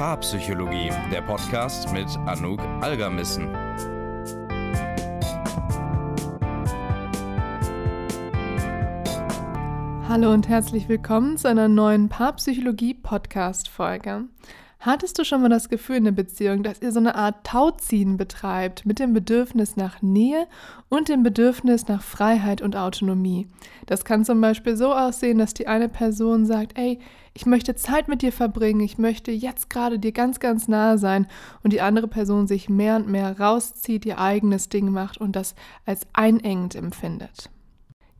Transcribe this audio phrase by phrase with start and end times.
[0.00, 3.54] Paarpsychologie, der Podcast mit Anouk Algermissen.
[10.08, 14.22] Hallo und herzlich willkommen zu einer neuen Paarpsychologie-Podcast-Folge.
[14.82, 18.16] Hattest du schon mal das Gefühl in der Beziehung, dass ihr so eine Art Tauziehen
[18.16, 20.46] betreibt mit dem Bedürfnis nach Nähe
[20.88, 23.46] und dem Bedürfnis nach Freiheit und Autonomie?
[23.84, 26.98] Das kann zum Beispiel so aussehen, dass die eine Person sagt, ey,
[27.34, 31.26] ich möchte Zeit mit dir verbringen, ich möchte jetzt gerade dir ganz, ganz nahe sein
[31.62, 35.54] und die andere Person sich mehr und mehr rauszieht, ihr eigenes Ding macht und das
[35.84, 37.50] als einengend empfindet.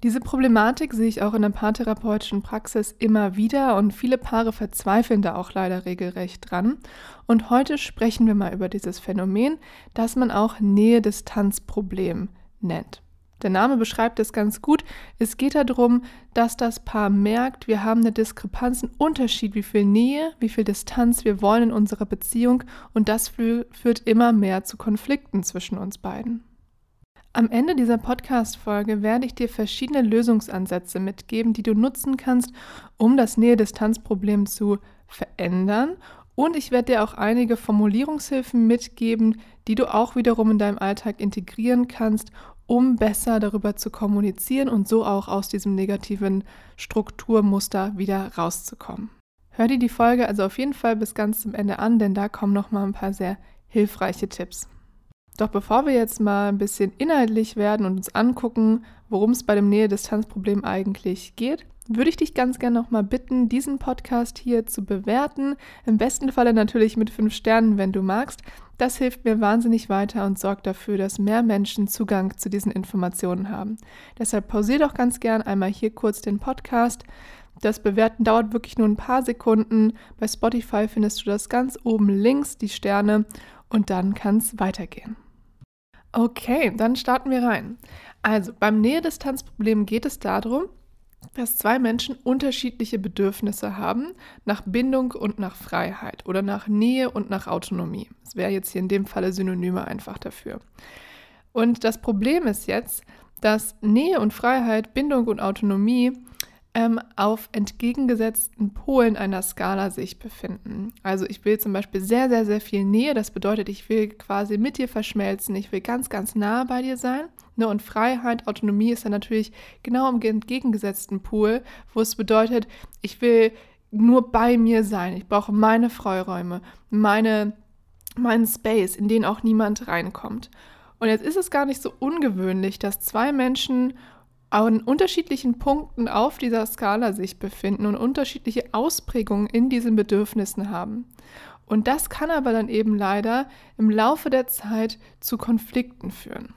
[0.02, 5.20] Diese Problematik sehe ich auch in der paartherapeutischen Praxis immer wieder und viele Paare verzweifeln
[5.20, 6.78] da auch leider regelrecht dran.
[7.26, 9.58] Und heute sprechen wir mal über dieses Phänomen,
[9.92, 13.02] das man auch Nähe-Distanz-Problem nennt.
[13.42, 14.84] Der Name beschreibt es ganz gut.
[15.18, 19.84] Es geht darum, dass das Paar merkt, wir haben eine Diskrepanz, einen Unterschied, wie viel
[19.84, 22.64] Nähe, wie viel Distanz wir wollen in unserer Beziehung
[22.94, 26.42] und das führt immer mehr zu Konflikten zwischen uns beiden.
[27.32, 32.52] Am Ende dieser Podcast-Folge werde ich dir verschiedene Lösungsansätze mitgeben, die du nutzen kannst,
[32.96, 35.96] um das Nähe-Distanz-Problem zu verändern.
[36.34, 41.20] Und ich werde dir auch einige Formulierungshilfen mitgeben, die du auch wiederum in deinem Alltag
[41.20, 42.32] integrieren kannst,
[42.66, 46.42] um besser darüber zu kommunizieren und so auch aus diesem negativen
[46.76, 49.08] Strukturmuster wieder rauszukommen.
[49.50, 52.28] Hör dir die Folge also auf jeden Fall bis ganz zum Ende an, denn da
[52.28, 53.36] kommen noch mal ein paar sehr
[53.68, 54.68] hilfreiche Tipps.
[55.40, 59.54] Doch bevor wir jetzt mal ein bisschen inhaltlich werden und uns angucken, worum es bei
[59.54, 64.84] dem Nähe-Distanz-Problem eigentlich geht, würde ich dich ganz gerne nochmal bitten, diesen Podcast hier zu
[64.84, 65.56] bewerten.
[65.86, 68.42] Im besten Falle natürlich mit fünf Sternen, wenn du magst.
[68.76, 73.48] Das hilft mir wahnsinnig weiter und sorgt dafür, dass mehr Menschen Zugang zu diesen Informationen
[73.48, 73.78] haben.
[74.18, 77.04] Deshalb pausiere doch ganz gern einmal hier kurz den Podcast.
[77.62, 79.94] Das Bewerten dauert wirklich nur ein paar Sekunden.
[80.18, 83.24] Bei Spotify findest du das ganz oben links, die Sterne,
[83.70, 85.16] und dann kann es weitergehen.
[86.12, 87.78] Okay, dann starten wir rein.
[88.22, 90.64] Also beim Nähe-Distanz-Problem geht es darum,
[91.34, 94.12] dass zwei Menschen unterschiedliche Bedürfnisse haben
[94.44, 98.08] nach Bindung und nach Freiheit oder nach Nähe und nach Autonomie.
[98.24, 100.60] Das wäre jetzt hier in dem Falle Synonyme einfach dafür.
[101.52, 103.04] Und das Problem ist jetzt,
[103.40, 106.12] dass Nähe und Freiheit, Bindung und Autonomie
[106.72, 110.92] ähm, auf entgegengesetzten Polen einer Skala sich befinden.
[111.02, 113.12] Also ich will zum Beispiel sehr, sehr, sehr viel Nähe.
[113.14, 115.56] Das bedeutet, ich will quasi mit dir verschmelzen.
[115.56, 117.24] Ich will ganz, ganz nah bei dir sein.
[117.56, 117.66] Ne?
[117.66, 122.68] Und Freiheit, Autonomie ist dann natürlich genau im entgegengesetzten Pol, wo es bedeutet,
[123.02, 123.52] ich will
[123.90, 125.16] nur bei mir sein.
[125.16, 127.52] Ich brauche meine Freiräume, meine,
[128.16, 130.50] meinen Space, in den auch niemand reinkommt.
[131.00, 133.94] Und jetzt ist es gar nicht so ungewöhnlich, dass zwei Menschen
[134.50, 141.06] an unterschiedlichen Punkten auf dieser Skala sich befinden und unterschiedliche Ausprägungen in diesen Bedürfnissen haben.
[141.66, 143.48] Und das kann aber dann eben leider
[143.78, 146.52] im Laufe der Zeit zu Konflikten führen.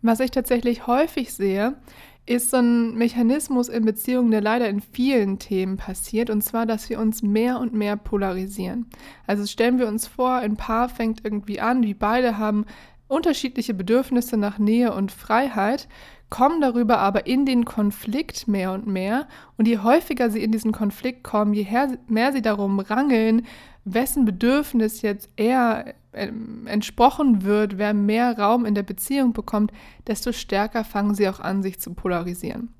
[0.00, 1.76] Was ich tatsächlich häufig sehe,
[2.24, 6.88] ist so ein Mechanismus in Beziehungen, der leider in vielen Themen passiert, und zwar, dass
[6.88, 8.86] wir uns mehr und mehr polarisieren.
[9.26, 12.64] Also stellen wir uns vor, ein Paar fängt irgendwie an, die beide haben
[13.08, 15.88] unterschiedliche Bedürfnisse nach Nähe und Freiheit,
[16.32, 19.28] kommen darüber aber in den Konflikt mehr und mehr.
[19.58, 21.66] Und je häufiger sie in diesen Konflikt kommen, je
[22.08, 23.44] mehr sie darum rangeln,
[23.84, 29.72] wessen Bedürfnis jetzt eher ähm, entsprochen wird, wer mehr Raum in der Beziehung bekommt,
[30.06, 32.70] desto stärker fangen sie auch an, sich zu polarisieren.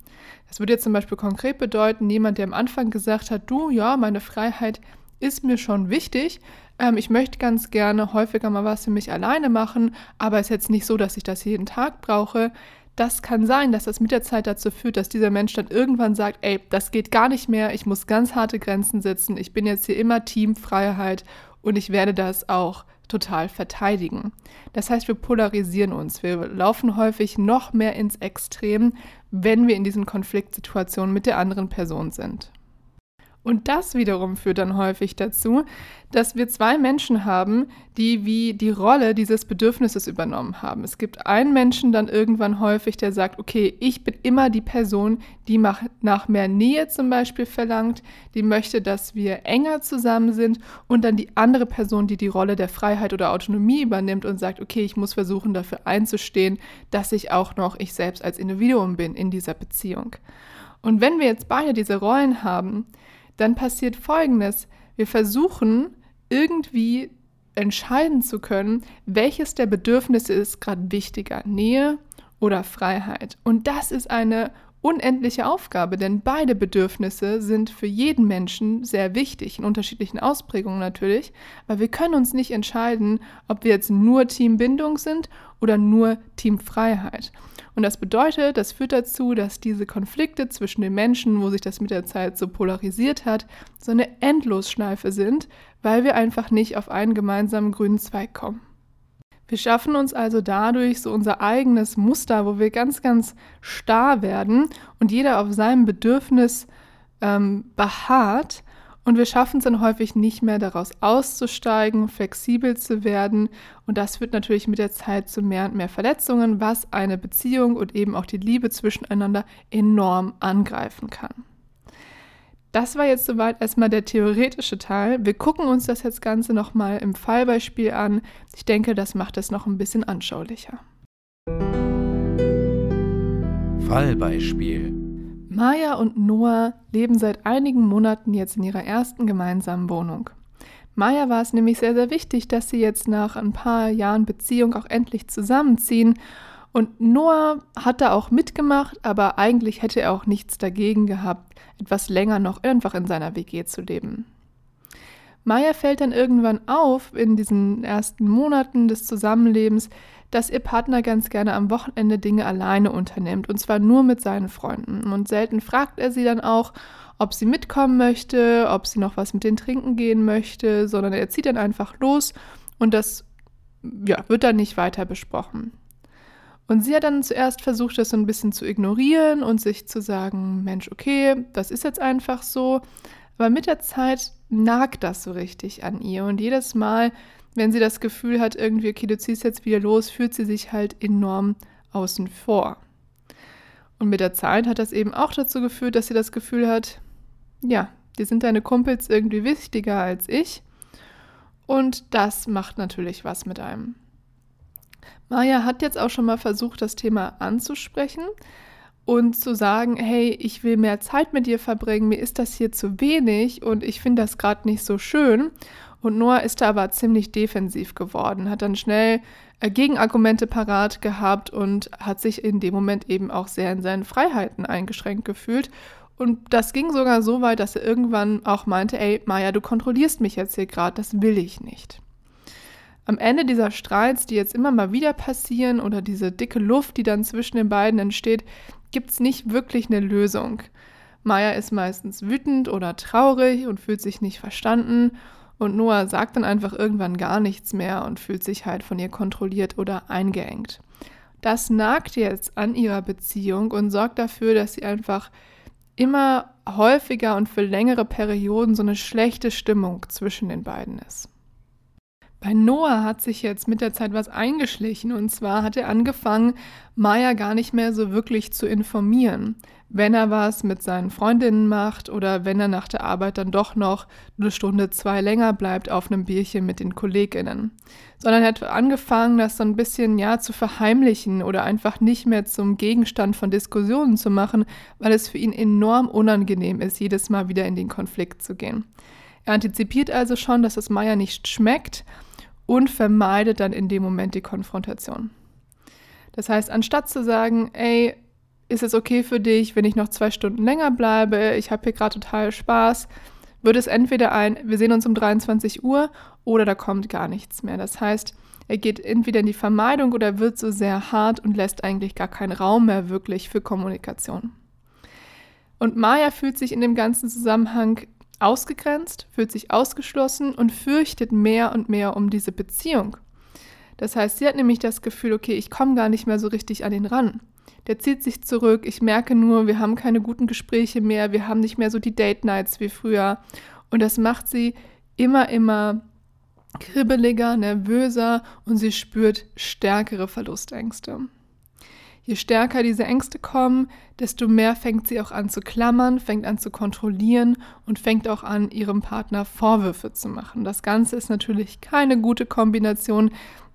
[0.49, 3.99] Das würde jetzt zum Beispiel konkret bedeuten, jemand, der am Anfang gesagt hat, du, ja,
[3.99, 4.81] meine Freiheit
[5.21, 6.41] ist mir schon wichtig,
[6.79, 10.51] ähm, ich möchte ganz gerne häufiger mal was für mich alleine machen, aber es ist
[10.51, 12.51] jetzt nicht so, dass ich das jeden Tag brauche
[12.97, 16.15] das kann sein, dass das mit der Zeit dazu führt, dass dieser Mensch dann irgendwann
[16.15, 19.67] sagt, ey, das geht gar nicht mehr, ich muss ganz harte Grenzen setzen, ich bin
[19.67, 21.25] jetzt hier immer Teamfreiheit
[21.63, 24.33] und ich werde das auch total verteidigen.
[24.73, 28.95] Das heißt, wir polarisieren uns, wir laufen häufig noch mehr ins Extrem,
[29.31, 32.53] wenn wir in diesen Konfliktsituationen mit der anderen Person sind.
[33.45, 35.65] Und das wiederum führt dann häufig dazu,
[36.13, 37.67] dass wir zwei Menschen haben,
[37.97, 40.85] die wie die Rolle dieses Bedürfnisses übernommen haben.
[40.85, 45.19] Es gibt einen Menschen dann irgendwann häufig, der sagt, okay, ich bin immer die Person,
[45.49, 48.03] die nach mehr Nähe zum Beispiel verlangt,
[48.35, 52.55] die möchte, dass wir enger zusammen sind und dann die andere Person, die die Rolle
[52.55, 56.59] der Freiheit oder Autonomie übernimmt und sagt, okay, ich muss versuchen dafür einzustehen,
[56.93, 60.15] dass ich auch noch ich selbst als Individuum bin in dieser Beziehung.
[60.81, 62.87] Und wenn wir jetzt beide diese Rollen haben,
[63.37, 64.69] dann passiert Folgendes.
[64.97, 65.97] Wir versuchen
[66.29, 67.11] irgendwie
[67.55, 71.99] entscheiden zu können, welches der Bedürfnisse ist gerade wichtiger, Nähe
[72.41, 73.37] oder Freiheit.
[73.45, 74.51] Und das ist eine
[74.83, 81.33] unendliche Aufgabe, denn beide Bedürfnisse sind für jeden Menschen sehr wichtig, in unterschiedlichen Ausprägungen natürlich,
[81.69, 85.31] weil wir können uns nicht entscheiden, ob wir jetzt nur Teambindung sind
[85.61, 87.33] oder nur Teamfreiheit.
[87.75, 91.81] Und das bedeutet, das führt dazu, dass diese Konflikte zwischen den Menschen, wo sich das
[91.81, 93.47] mit der Zeit so polarisiert hat,
[93.79, 95.49] so eine Endlosschleife sind,
[95.81, 98.61] weil wir einfach nicht auf einen gemeinsamen grünen Zweig kommen.
[99.49, 104.69] Wir schaffen uns also dadurch so unser eigenes Muster, wo wir ganz, ganz starr werden
[104.99, 106.67] und jeder auf seinem Bedürfnis
[107.21, 108.63] ähm, beharrt.
[109.05, 113.49] Und wir schaffen es dann häufig nicht mehr daraus auszusteigen, flexibel zu werden.
[113.85, 117.75] Und das führt natürlich mit der Zeit zu mehr und mehr Verletzungen, was eine Beziehung
[117.75, 121.45] und eben auch die Liebe zwischeneinander enorm angreifen kann.
[122.73, 125.23] Das war jetzt soweit erstmal der theoretische Teil.
[125.27, 128.23] Wir gucken uns das jetzt Ganze nochmal im Fallbeispiel an.
[128.57, 130.81] Ich denke, das macht es noch ein bisschen anschaulicher.
[133.87, 134.91] Fallbeispiel.
[135.51, 140.31] Maya und Noah leben seit einigen Monaten jetzt in ihrer ersten gemeinsamen Wohnung.
[140.95, 144.73] Maya war es nämlich sehr, sehr wichtig, dass sie jetzt nach ein paar Jahren Beziehung
[144.73, 146.15] auch endlich zusammenziehen.
[146.73, 151.53] Und Noah hat da auch mitgemacht, aber eigentlich hätte er auch nichts dagegen gehabt
[151.83, 154.25] etwas länger noch einfach in seiner WG zu leben.
[155.45, 159.91] Maya fällt dann irgendwann auf in diesen ersten Monaten des Zusammenlebens,
[160.31, 164.49] dass ihr Partner ganz gerne am Wochenende Dinge alleine unternimmt und zwar nur mit seinen
[164.49, 165.13] Freunden.
[165.13, 166.73] Und selten fragt er sie dann auch,
[167.19, 171.29] ob sie mitkommen möchte, ob sie noch was mit denen trinken gehen möchte, sondern er
[171.29, 172.33] zieht dann einfach los
[172.79, 173.25] und das
[174.07, 175.73] ja, wird dann nicht weiter besprochen.
[176.73, 180.01] Und sie hat dann zuerst versucht, das so ein bisschen zu ignorieren und sich zu
[180.01, 182.81] sagen, Mensch, okay, das ist jetzt einfach so.
[183.37, 186.25] Aber mit der Zeit nagt das so richtig an ihr.
[186.25, 187.13] Und jedes Mal,
[187.55, 190.73] wenn sie das Gefühl hat, irgendwie, okay, du ziehst jetzt wieder los, fühlt sie sich
[190.73, 191.57] halt enorm
[191.93, 192.79] außen vor.
[193.99, 197.03] Und mit der Zeit hat das eben auch dazu geführt, dass sie das Gefühl hat,
[197.61, 200.63] ja, dir sind deine Kumpels irgendwie wichtiger als ich.
[201.67, 203.95] Und das macht natürlich was mit einem.
[205.33, 208.25] Maja hat jetzt auch schon mal versucht, das Thema anzusprechen
[209.07, 212.71] und zu sagen, hey, ich will mehr Zeit mit dir verbringen, mir ist das hier
[212.71, 215.51] zu wenig und ich finde das gerade nicht so schön.
[216.03, 219.21] Und Noah ist da aber ziemlich defensiv geworden, hat dann schnell
[219.61, 224.05] äh, Gegenargumente parat gehabt und hat sich in dem Moment eben auch sehr in seinen
[224.05, 225.71] Freiheiten eingeschränkt gefühlt.
[226.19, 230.21] Und das ging sogar so weit, dass er irgendwann auch meinte, ey, Maja, du kontrollierst
[230.21, 232.02] mich jetzt hier gerade, das will ich nicht.
[233.05, 237.03] Am Ende dieser Streits, die jetzt immer mal wieder passieren oder diese dicke Luft, die
[237.03, 238.45] dann zwischen den beiden entsteht,
[238.93, 240.63] gibt es nicht wirklich eine Lösung.
[241.25, 245.13] Maya ist meistens wütend oder traurig und fühlt sich nicht verstanden
[245.59, 249.09] und Noah sagt dann einfach irgendwann gar nichts mehr und fühlt sich halt von ihr
[249.09, 250.81] kontrolliert oder eingeengt.
[251.41, 255.31] Das nagt jetzt an ihrer Beziehung und sorgt dafür, dass sie einfach
[255.95, 261.29] immer häufiger und für längere Perioden so eine schlechte Stimmung zwischen den beiden ist.
[262.43, 266.55] Bei Noah hat sich jetzt mit der Zeit was eingeschlichen und zwar hat er angefangen,
[266.97, 269.55] Maya gar nicht mehr so wirklich zu informieren.
[269.89, 273.77] Wenn er was mit seinen Freundinnen macht oder wenn er nach der Arbeit dann doch
[273.77, 274.09] noch
[274.41, 277.71] eine Stunde, zwei länger bleibt auf einem Bierchen mit den KollegInnen.
[278.19, 282.45] Sondern er hat angefangen, das so ein bisschen, ja, zu verheimlichen oder einfach nicht mehr
[282.45, 284.65] zum Gegenstand von Diskussionen zu machen,
[284.99, 288.85] weil es für ihn enorm unangenehm ist, jedes Mal wieder in den Konflikt zu gehen.
[289.45, 292.05] Er antizipiert also schon, dass es Maya nicht schmeckt
[292.73, 295.29] und vermeidet dann in dem Moment die Konfrontation.
[296.33, 298.15] Das heißt, anstatt zu sagen, ey,
[298.71, 301.93] ist es okay für dich, wenn ich noch zwei Stunden länger bleibe, ich habe hier
[301.93, 303.09] gerade total Spaß,
[303.61, 306.11] wird es entweder ein, wir sehen uns um 23 Uhr
[306.45, 307.77] oder da kommt gar nichts mehr.
[307.77, 308.35] Das heißt,
[308.69, 312.29] er geht entweder in die Vermeidung oder wird so sehr hart und lässt eigentlich gar
[312.29, 314.53] keinen Raum mehr wirklich für Kommunikation.
[315.79, 318.01] Und Maya fühlt sich in dem ganzen Zusammenhang
[318.43, 323.17] ausgegrenzt, fühlt sich ausgeschlossen und fürchtet mehr und mehr um diese Beziehung.
[323.97, 326.85] Das heißt, sie hat nämlich das Gefühl, okay, ich komme gar nicht mehr so richtig
[326.85, 327.41] an ihn ran.
[327.87, 331.61] Der zieht sich zurück, ich merke nur, wir haben keine guten Gespräche mehr, wir haben
[331.61, 333.39] nicht mehr so die Date Nights wie früher.
[333.91, 334.75] Und das macht sie
[335.17, 336.03] immer, immer
[336.81, 341.21] kribbeliger, nervöser und sie spürt stärkere Verlustängste.
[342.25, 346.59] Je stärker diese Ängste kommen, desto mehr fängt sie auch an zu klammern, fängt an
[346.59, 350.63] zu kontrollieren und fängt auch an, ihrem Partner Vorwürfe zu machen.
[350.63, 353.31] Das Ganze ist natürlich keine gute Kombination,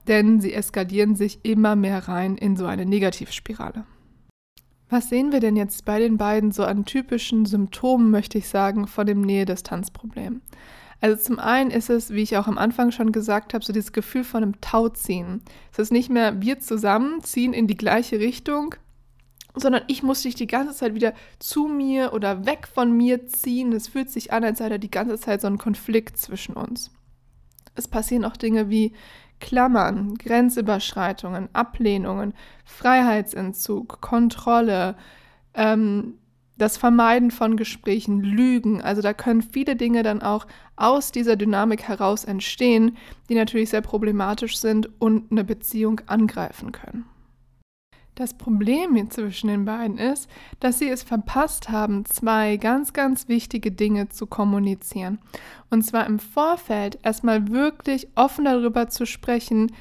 [0.07, 3.83] denn sie eskalieren sich immer mehr rein in so eine Negativspirale.
[4.89, 8.87] Was sehen wir denn jetzt bei den beiden so an typischen Symptomen, möchte ich sagen,
[8.87, 10.41] von dem Nähe-Distanz-Problem?
[10.99, 13.93] Also zum einen ist es, wie ich auch am Anfang schon gesagt habe, so dieses
[13.93, 15.41] Gefühl von einem Tauziehen.
[15.71, 18.75] Es ist nicht mehr wir zusammen ziehen in die gleiche Richtung
[19.59, 23.73] sondern ich muss dich die ganze Zeit wieder zu mir oder weg von mir ziehen.
[23.73, 26.91] Es fühlt sich an, als sei da die ganze Zeit so ein Konflikt zwischen uns.
[27.75, 28.93] Es passieren auch Dinge wie
[29.39, 32.33] Klammern, Grenzüberschreitungen, Ablehnungen,
[32.65, 34.95] Freiheitsentzug, Kontrolle,
[35.53, 36.15] ähm,
[36.57, 38.81] das Vermeiden von Gesprächen, Lügen.
[38.81, 42.97] Also da können viele Dinge dann auch aus dieser Dynamik heraus entstehen,
[43.29, 47.05] die natürlich sehr problematisch sind und eine Beziehung angreifen können.
[48.17, 50.27] Das Problem hier zwischen den beiden ist,
[50.59, 55.19] dass sie es verpasst haben, zwei ganz, ganz wichtige Dinge zu kommunizieren.
[55.69, 59.71] Und zwar im Vorfeld erstmal wirklich offen darüber zu sprechen,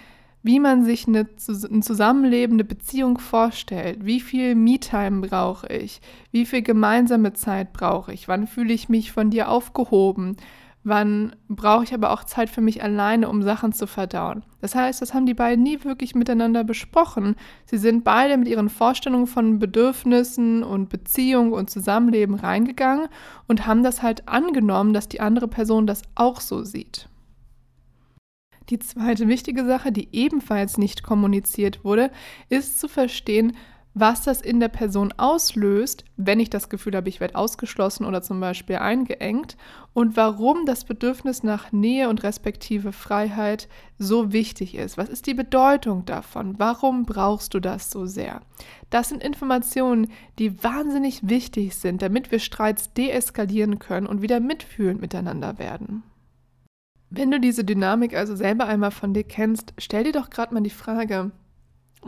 [0.46, 4.06] wie man sich eine, ein Zusammenleben, Beziehung vorstellt.
[4.06, 6.00] Wie viel Me-Time brauche ich?
[6.30, 8.28] Wie viel gemeinsame Zeit brauche ich?
[8.28, 10.36] Wann fühle ich mich von dir aufgehoben?
[10.84, 14.44] Wann brauche ich aber auch Zeit für mich alleine, um Sachen zu verdauen?
[14.60, 17.34] Das heißt, das haben die beiden nie wirklich miteinander besprochen.
[17.64, 23.08] Sie sind beide mit ihren Vorstellungen von Bedürfnissen und Beziehung und Zusammenleben reingegangen
[23.48, 27.08] und haben das halt angenommen, dass die andere Person das auch so sieht.
[28.68, 32.11] Die zweite wichtige Sache, die ebenfalls nicht kommuniziert wurde,
[32.49, 33.56] ist zu verstehen,
[33.99, 38.20] was das in der Person auslöst, wenn ich das Gefühl habe, ich werde ausgeschlossen oder
[38.20, 39.56] zum Beispiel eingeengt
[39.94, 43.68] und warum das Bedürfnis nach Nähe und respektive Freiheit
[43.99, 44.99] so wichtig ist.
[44.99, 46.56] Was ist die Bedeutung davon?
[46.58, 48.42] Warum brauchst du das so sehr?
[48.90, 55.00] Das sind Informationen, die wahnsinnig wichtig sind, damit wir Streits deeskalieren können und wieder mitfühlend
[55.00, 56.02] miteinander werden.
[57.10, 60.62] Wenn du diese Dynamik also selber einmal von dir kennst, stell dir doch gerade mal
[60.62, 61.30] die Frage,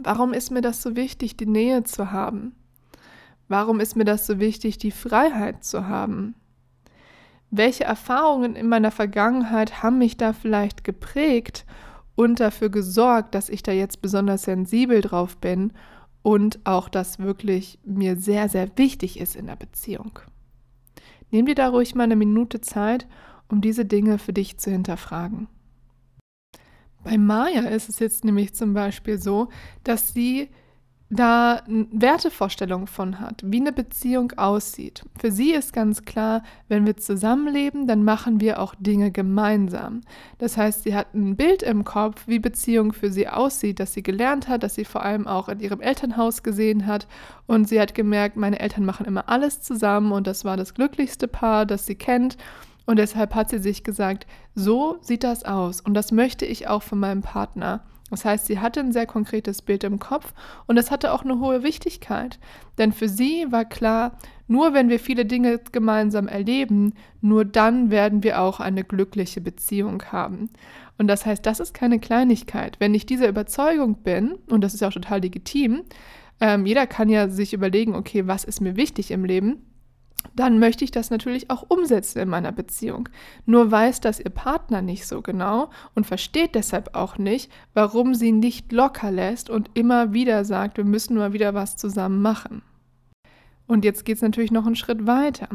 [0.00, 2.55] Warum ist mir das so wichtig, die Nähe zu haben?
[3.49, 6.37] Warum ist mir das so wichtig, die Freiheit zu haben?
[7.50, 11.64] Welche Erfahrungen in meiner Vergangenheit haben mich da vielleicht geprägt
[12.14, 15.73] und dafür gesorgt, dass ich da jetzt besonders sensibel drauf bin
[16.23, 20.21] und auch das wirklich mir sehr, sehr wichtig ist in der Beziehung?
[21.31, 23.09] Nimm dir da ruhig mal eine Minute Zeit,
[23.49, 25.49] um diese Dinge für dich zu hinterfragen.
[27.05, 29.49] Bei Maya ist es jetzt nämlich zum Beispiel so,
[29.85, 30.49] dass sie
[31.11, 35.05] da Wertevorstellungen von hat, wie eine Beziehung aussieht.
[35.19, 40.02] Für sie ist ganz klar, wenn wir zusammenleben, dann machen wir auch Dinge gemeinsam.
[40.37, 44.02] Das heißt, sie hat ein Bild im Kopf, wie Beziehung für sie aussieht, das sie
[44.02, 47.09] gelernt hat, das sie vor allem auch in ihrem Elternhaus gesehen hat.
[47.47, 51.26] Und sie hat gemerkt, meine Eltern machen immer alles zusammen und das war das glücklichste
[51.26, 52.37] Paar, das sie kennt.
[52.88, 56.83] Und deshalb hat sie sich gesagt, so sieht das aus und das möchte ich auch
[56.83, 57.85] von meinem Partner.
[58.09, 60.33] Das heißt, sie hatte ein sehr konkretes Bild im Kopf
[60.66, 62.38] und das hatte auch eine hohe Wichtigkeit.
[62.78, 64.12] Denn für sie war klar,
[64.47, 70.02] nur wenn wir viele Dinge gemeinsam erleben, nur dann werden wir auch eine glückliche Beziehung
[70.11, 70.49] haben.
[70.97, 72.80] Und das heißt, das ist keine Kleinigkeit.
[72.80, 75.83] Wenn ich dieser Überzeugung bin, und das ist ja auch total legitim,
[76.40, 79.68] ähm, jeder kann ja sich überlegen, okay, was ist mir wichtig im Leben?
[80.35, 83.09] Dann möchte ich das natürlich auch umsetzen in meiner Beziehung.
[83.47, 88.33] Nur weiß das ihr Partner nicht so genau und versteht deshalb auch nicht, warum sie
[88.33, 92.63] nicht locker lässt und immer wieder sagt, wir müssen mal wieder was zusammen machen.
[93.67, 95.49] Und jetzt geht es natürlich noch einen Schritt weiter.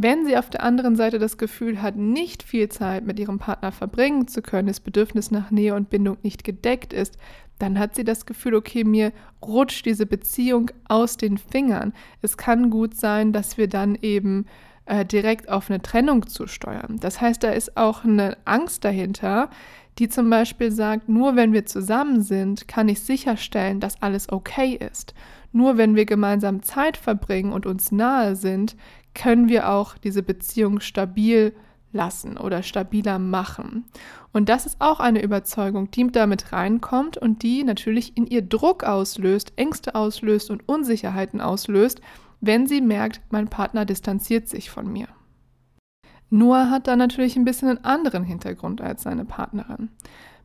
[0.00, 3.72] Wenn sie auf der anderen Seite das Gefühl hat, nicht viel Zeit mit ihrem Partner
[3.72, 7.18] verbringen zu können, das Bedürfnis nach Nähe und Bindung nicht gedeckt ist,
[7.58, 9.10] dann hat sie das Gefühl, okay, mir
[9.44, 11.92] rutscht diese Beziehung aus den Fingern.
[12.22, 14.46] Es kann gut sein, dass wir dann eben
[14.86, 16.98] äh, direkt auf eine Trennung zusteuern.
[17.00, 19.50] Das heißt, da ist auch eine Angst dahinter,
[19.98, 24.78] die zum Beispiel sagt, nur wenn wir zusammen sind, kann ich sicherstellen, dass alles okay
[24.92, 25.12] ist.
[25.52, 28.76] Nur wenn wir gemeinsam Zeit verbringen und uns nahe sind,
[29.14, 31.54] können wir auch diese Beziehung stabil
[31.92, 33.84] lassen oder stabiler machen.
[34.32, 38.84] Und das ist auch eine Überzeugung, die damit reinkommt und die natürlich in ihr Druck
[38.84, 42.00] auslöst, Ängste auslöst und Unsicherheiten auslöst,
[42.40, 45.08] wenn sie merkt, mein Partner distanziert sich von mir.
[46.30, 49.88] Noah hat da natürlich ein bisschen einen anderen Hintergrund als seine Partnerin.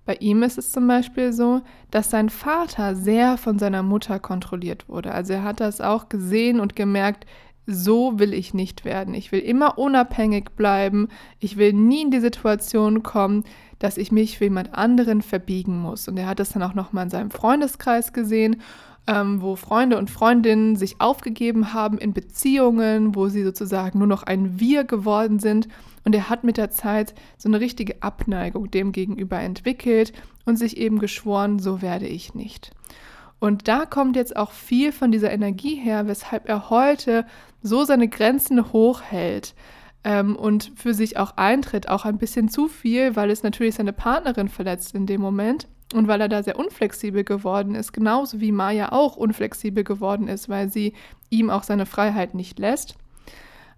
[0.06, 4.90] Bei ihm ist es zum Beispiel so, dass sein Vater sehr von seiner Mutter kontrolliert
[4.90, 5.14] wurde.
[5.14, 7.26] Also er hat das auch gesehen und gemerkt,
[7.66, 9.14] so will ich nicht werden.
[9.14, 11.08] Ich will immer unabhängig bleiben.
[11.40, 13.46] Ich will nie in die Situation kommen,
[13.80, 16.08] dass ich mich für jemand anderen verbiegen muss.
[16.08, 18.62] Und er hat das dann auch nochmal in seinem Freundeskreis gesehen,
[19.08, 24.24] ähm, wo Freunde und Freundinnen sich aufgegeben haben in Beziehungen, wo sie sozusagen nur noch
[24.24, 25.68] ein Wir geworden sind.
[26.06, 30.14] Und er hat mit der Zeit so eine richtige Abneigung dem gegenüber entwickelt
[30.46, 32.72] und sich eben geschworen, so werde ich nicht.
[33.40, 37.26] Und da kommt jetzt auch viel von dieser Energie her, weshalb er heute
[37.62, 39.54] so seine Grenzen hochhält
[40.06, 43.92] ähm, und für sich auch eintritt, auch ein bisschen zu viel, weil es natürlich seine
[43.92, 45.68] Partnerin verletzt in dem Moment.
[45.94, 50.50] Und weil er da sehr unflexibel geworden ist, genauso wie Maya auch unflexibel geworden ist,
[50.50, 50.94] weil sie
[51.30, 52.96] ihm auch seine Freiheit nicht lässt.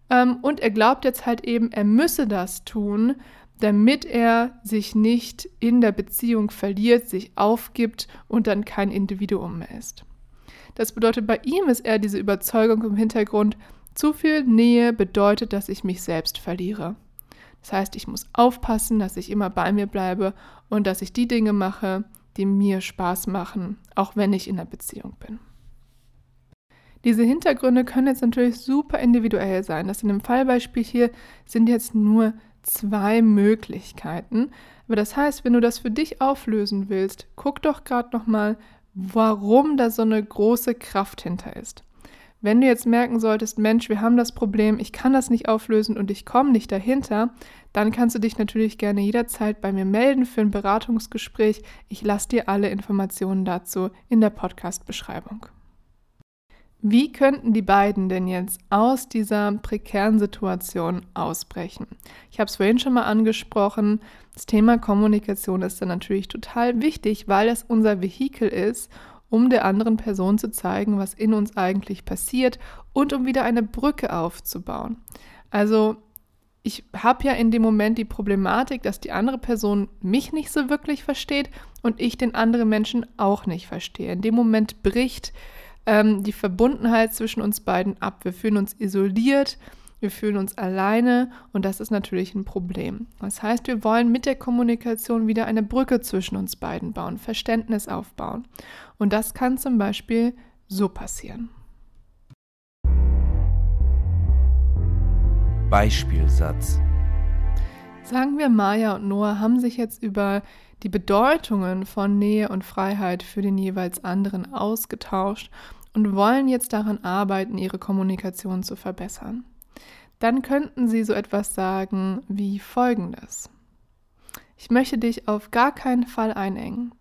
[0.09, 3.15] Ähm, und er glaubt jetzt halt eben, er müsse das tun,
[3.59, 9.77] damit er sich nicht in der Beziehung verliert, sich aufgibt und dann kein Individuum mehr
[9.77, 10.05] ist.
[10.75, 13.57] Das bedeutet, bei ihm ist eher diese Überzeugung im Hintergrund,
[13.93, 16.97] zu viel Nähe bedeutet, dass ich mich selbst verliere.
[17.65, 20.35] Das heißt, ich muss aufpassen, dass ich immer bei mir bleibe
[20.69, 22.03] und dass ich die Dinge mache,
[22.37, 25.39] die mir Spaß machen, auch wenn ich in einer Beziehung bin.
[27.03, 29.87] Diese Hintergründe können jetzt natürlich super individuell sein.
[29.87, 31.09] Das in dem Fallbeispiel hier
[31.47, 34.51] sind jetzt nur zwei Möglichkeiten.
[34.85, 38.59] Aber das heißt, wenn du das für dich auflösen willst, guck doch gerade nochmal,
[38.93, 41.83] warum da so eine große Kraft hinter ist.
[42.45, 45.97] Wenn du jetzt merken solltest, Mensch, wir haben das Problem, ich kann das nicht auflösen
[45.97, 47.31] und ich komme nicht dahinter,
[47.73, 51.63] dann kannst du dich natürlich gerne jederzeit bei mir melden für ein Beratungsgespräch.
[51.89, 55.47] Ich lasse dir alle Informationen dazu in der Podcast-Beschreibung.
[56.83, 61.87] Wie könnten die beiden denn jetzt aus dieser prekären Situation ausbrechen?
[62.29, 64.01] Ich habe es vorhin schon mal angesprochen.
[64.35, 68.91] Das Thema Kommunikation ist dann natürlich total wichtig, weil es unser Vehikel ist,
[69.29, 72.59] um der anderen Person zu zeigen, was in uns eigentlich passiert
[72.93, 74.97] und um wieder eine Brücke aufzubauen.
[75.49, 75.97] Also
[76.63, 80.69] ich habe ja in dem Moment die Problematik, dass die andere Person mich nicht so
[80.69, 81.49] wirklich versteht
[81.83, 84.11] und ich den anderen Menschen auch nicht verstehe.
[84.11, 85.31] In dem Moment bricht
[85.85, 88.25] ähm, die Verbundenheit zwischen uns beiden ab.
[88.25, 89.59] Wir fühlen uns isoliert,
[89.99, 93.07] wir fühlen uns alleine und das ist natürlich ein Problem.
[93.19, 97.87] Das heißt, wir wollen mit der Kommunikation wieder eine Brücke zwischen uns beiden bauen, Verständnis
[97.87, 98.47] aufbauen.
[98.97, 100.35] Und das kann zum Beispiel
[100.67, 101.49] so passieren.
[105.69, 106.79] Beispielsatz.
[108.03, 110.43] Sagen wir, Maya und Noah haben sich jetzt über
[110.83, 115.49] die Bedeutungen von Nähe und Freiheit für den jeweils anderen ausgetauscht
[115.93, 119.43] und wollen jetzt daran arbeiten, ihre Kommunikation zu verbessern.
[120.19, 123.49] Dann könnten sie so etwas sagen wie folgendes.
[124.57, 126.93] Ich möchte dich auf gar keinen Fall einengen.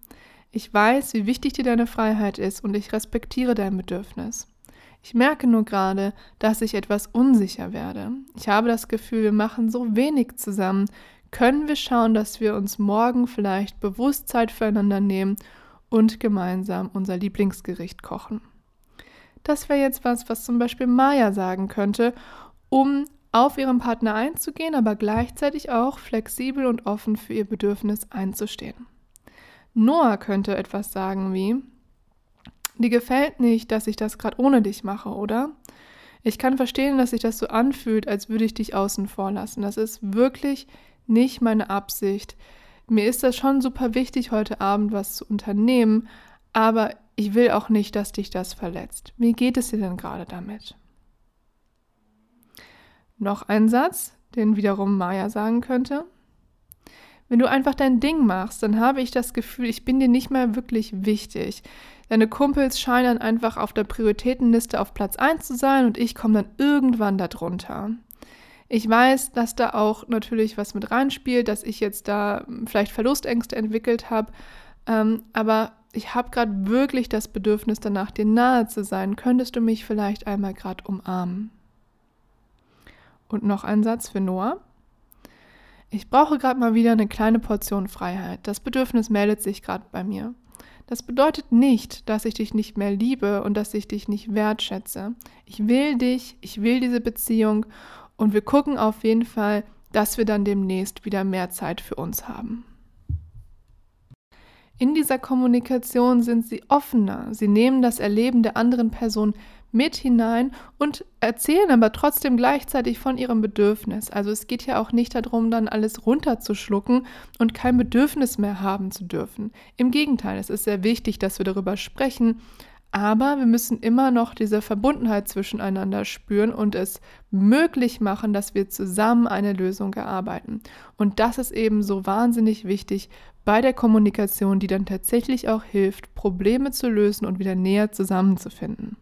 [0.51, 4.49] Ich weiß, wie wichtig dir deine Freiheit ist und ich respektiere dein Bedürfnis.
[5.03, 8.13] Ich merke nur gerade, dass ich etwas unsicher werde.
[8.37, 10.87] Ich habe das Gefühl, wir machen so wenig zusammen
[11.35, 15.35] können wir schauen, dass wir uns morgen vielleicht bewusst Zeit füreinander nehmen
[15.89, 18.41] und gemeinsam unser Lieblingsgericht kochen.
[19.43, 22.15] Das wäre jetzt was, was zum Beispiel Maya sagen könnte,
[22.69, 28.87] um auf ihren Partner einzugehen, aber gleichzeitig auch flexibel und offen für ihr Bedürfnis einzustehen.
[29.75, 31.57] Noah könnte etwas sagen wie,
[32.79, 35.51] dir gefällt nicht, dass ich das gerade ohne dich mache, oder?
[36.23, 39.63] Ich kann verstehen, dass sich das so anfühlt, als würde ich dich außen vor lassen.
[39.63, 40.67] Das ist wirklich
[41.07, 42.37] nicht meine Absicht.
[42.89, 46.09] Mir ist das schon super wichtig, heute Abend was zu unternehmen,
[46.53, 49.13] aber ich will auch nicht, dass dich das verletzt.
[49.17, 50.77] Wie geht es dir denn gerade damit?
[53.19, 56.05] Noch ein Satz, den wiederum Maya sagen könnte.
[57.29, 60.31] Wenn du einfach dein Ding machst, dann habe ich das Gefühl, ich bin dir nicht
[60.31, 61.63] mehr wirklich wichtig.
[62.09, 66.43] Deine Kumpels scheinen einfach auf der Prioritätenliste auf Platz 1 zu sein und ich komme
[66.43, 67.91] dann irgendwann darunter.
[68.69, 73.57] Ich weiß, dass da auch natürlich was mit reinspielt, dass ich jetzt da vielleicht Verlustängste
[73.57, 74.33] entwickelt habe,
[74.87, 79.17] ähm, aber ich habe gerade wirklich das Bedürfnis danach, dir nahe zu sein.
[79.17, 81.51] Könntest du mich vielleicht einmal gerade umarmen?
[83.35, 84.61] Und noch ein Satz für Noah.
[85.91, 88.39] Ich brauche gerade mal wieder eine kleine Portion Freiheit.
[88.45, 90.35] Das Bedürfnis meldet sich gerade bei mir.
[90.87, 95.17] Das bedeutet nicht, dass ich dich nicht mehr liebe und dass ich dich nicht wertschätze.
[95.47, 97.67] Ich will dich, ich will diese Beziehung
[98.17, 102.29] und wir gucken auf jeden Fall, dass wir dann demnächst wieder mehr Zeit für uns
[102.29, 102.65] haben.
[104.79, 109.35] In dieser Kommunikation sind sie offener, sie nehmen das Erleben der anderen Person
[109.75, 114.11] mit hinein und erzählen aber trotzdem gleichzeitig von ihrem Bedürfnis.
[114.11, 117.07] Also es geht ja auch nicht darum, dann alles runterzuschlucken
[117.39, 119.53] und kein Bedürfnis mehr haben zu dürfen.
[119.77, 122.41] Im Gegenteil, es ist sehr wichtig, dass wir darüber sprechen,
[122.95, 127.01] aber wir müssen immer noch diese Verbundenheit zwischeneinander spüren und es
[127.33, 130.63] möglich machen, dass wir zusammen eine Lösung erarbeiten.
[130.97, 133.11] Und das ist eben so wahnsinnig wichtig
[133.45, 138.97] bei der Kommunikation, die dann tatsächlich auch hilft, Probleme zu lösen und wieder näher zusammenzufinden.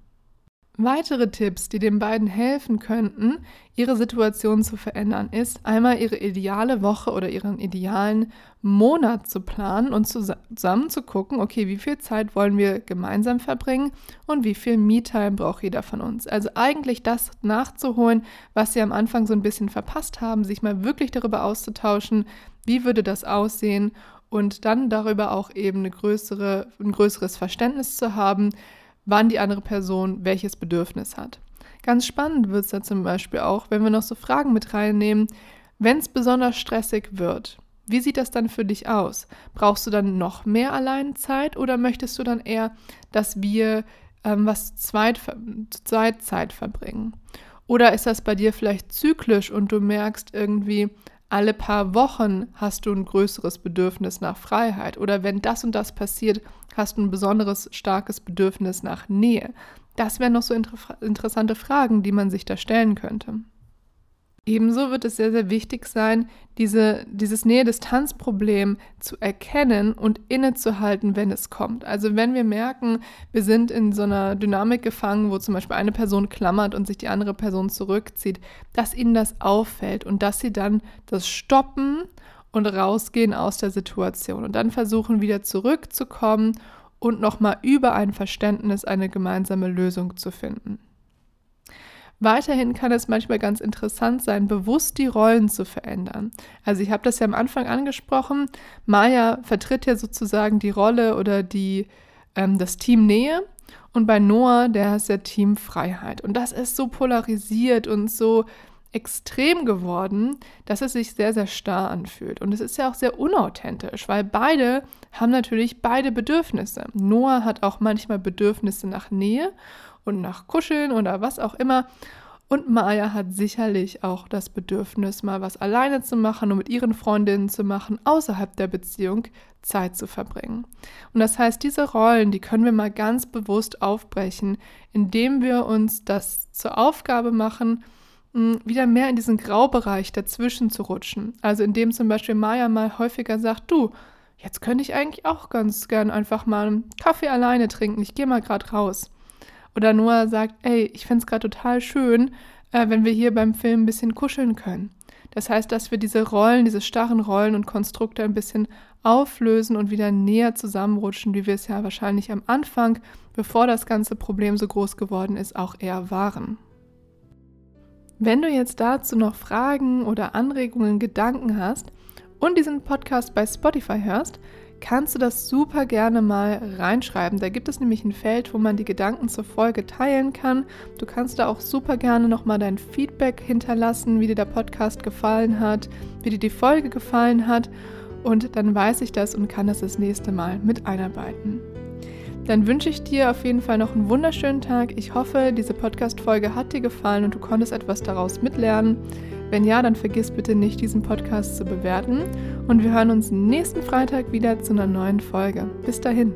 [0.78, 3.44] Weitere Tipps, die den beiden helfen könnten,
[3.76, 8.32] ihre Situation zu verändern, ist einmal ihre ideale Woche oder ihren idealen
[8.62, 13.92] Monat zu planen und zusammen zu gucken, okay, wie viel Zeit wollen wir gemeinsam verbringen
[14.26, 16.26] und wie viel Me-Time braucht jeder von uns.
[16.26, 20.85] Also eigentlich das nachzuholen, was sie am Anfang so ein bisschen verpasst haben, sich mal
[20.85, 22.24] wirklich darüber auszutauschen,
[22.64, 23.92] wie würde das aussehen
[24.30, 28.48] und dann darüber auch eben eine größere, ein größeres Verständnis zu haben,
[29.05, 31.41] wann die andere Person welches Bedürfnis hat.
[31.83, 35.27] Ganz spannend wird es da zum Beispiel auch, wenn wir noch so Fragen mit reinnehmen,
[35.79, 37.59] wenn es besonders stressig wird.
[37.87, 39.27] Wie sieht das dann für dich aus?
[39.55, 42.77] Brauchst du dann noch mehr Alleinzeit oder möchtest du dann eher,
[43.11, 43.85] dass wir
[44.23, 47.15] ähm, was zu zweit, zu zweit Zeit verbringen?
[47.67, 50.91] Oder ist das bei dir vielleicht zyklisch und du merkst irgendwie,
[51.33, 54.99] alle paar Wochen hast du ein größeres Bedürfnis nach Freiheit?
[54.99, 56.42] Oder wenn das und das passiert,
[56.77, 59.55] hast du ein besonderes starkes Bedürfnis nach Nähe?
[59.97, 63.40] Das wären noch so inter interessante Fragen, die man sich da stellen könnte.
[64.44, 66.28] Ebenso wird es sehr, sehr wichtig sein,
[66.59, 71.85] diese, dieses Nähe-Distanz-Problem zu erkennen und innezuhalten, wenn es kommt.
[71.85, 72.98] Also wenn wir merken,
[73.31, 76.98] wir sind in so einer Dynamik gefangen, wo zum Beispiel eine Person klammert und sich
[76.98, 78.40] die andere Person zurückzieht,
[78.72, 82.02] dass ihnen das auffällt und dass sie dann das stoppen
[82.50, 86.59] und rausgehen aus der Situation und dann versuchen wieder zurückzukommen
[86.98, 90.81] und nochmal über ein Verständnis eine gemeinsame Lösung zu finden.
[92.22, 96.30] Weiterhin kann es manchmal ganz interessant sein, bewusst die Rollen zu verändern.
[96.64, 98.48] Also ich habe das ja am Anfang angesprochen.
[98.87, 101.88] Maya vertritt ja sozusagen die Rolle oder die,
[102.37, 103.42] ähm, das Team Nähe
[103.92, 106.20] und bei Noah, der ist ja Team Freiheit.
[106.20, 108.44] Und das ist so polarisiert und so
[108.92, 112.40] extrem geworden, dass es sich sehr, sehr starr anfühlt.
[112.40, 114.82] Und es ist ja auch sehr unauthentisch, weil beide
[115.12, 116.85] haben natürlich beide Bedürfnisse.
[116.92, 119.52] Noah hat auch manchmal Bedürfnisse nach Nähe
[120.05, 121.87] und nach Kuscheln oder was auch immer.
[122.49, 126.93] Und Maya hat sicherlich auch das Bedürfnis, mal was alleine zu machen und mit ihren
[126.93, 129.25] Freundinnen zu machen, außerhalb der Beziehung
[129.62, 130.67] Zeit zu verbringen.
[131.15, 134.59] Und das heißt, diese Rollen, die können wir mal ganz bewusst aufbrechen,
[134.93, 137.85] indem wir uns das zur Aufgabe machen,
[138.35, 141.35] wieder mehr in diesen Graubereich dazwischen zu rutschen.
[141.43, 143.93] Also indem zum Beispiel Maya mal häufiger sagt, du,
[144.37, 148.27] jetzt könnte ich eigentlich auch ganz gern einfach mal einen Kaffee alleine trinken, ich gehe
[148.27, 149.12] mal gerade raus.
[149.76, 152.32] Oder Noah sagt, ey, ich finde es gerade total schön,
[152.72, 154.90] äh, wenn wir hier beim Film ein bisschen kuscheln können.
[155.30, 158.68] Das heißt, dass wir diese Rollen, diese starren Rollen und Konstrukte ein bisschen
[159.02, 163.00] auflösen und wieder näher zusammenrutschen, wie wir es ja wahrscheinlich am Anfang,
[163.35, 166.58] bevor das ganze Problem so groß geworden ist, auch eher waren.
[168.18, 171.90] Wenn du jetzt dazu noch Fragen oder Anregungen, Gedanken hast
[172.38, 174.38] und diesen Podcast bei Spotify hörst,
[174.83, 177.38] kannst du das super gerne mal reinschreiben.
[177.38, 180.66] Da gibt es nämlich ein Feld, wo man die Gedanken zur Folge teilen kann.
[180.99, 185.61] Du kannst da auch super gerne nochmal dein Feedback hinterlassen, wie dir der Podcast gefallen
[185.61, 185.88] hat,
[186.23, 187.71] wie dir die Folge gefallen hat.
[188.25, 191.61] Und dann weiß ich das und kann das das nächste Mal mit einarbeiten.
[192.47, 194.99] Dann wünsche ich dir auf jeden Fall noch einen wunderschönen Tag.
[194.99, 198.97] Ich hoffe, diese Podcast-Folge hat dir gefallen und du konntest etwas daraus mitlernen.
[199.53, 202.23] Wenn ja, dann vergiss bitte nicht, diesen Podcast zu bewerten.
[202.69, 205.69] Und wir hören uns nächsten Freitag wieder zu einer neuen Folge.
[205.85, 206.33] Bis dahin.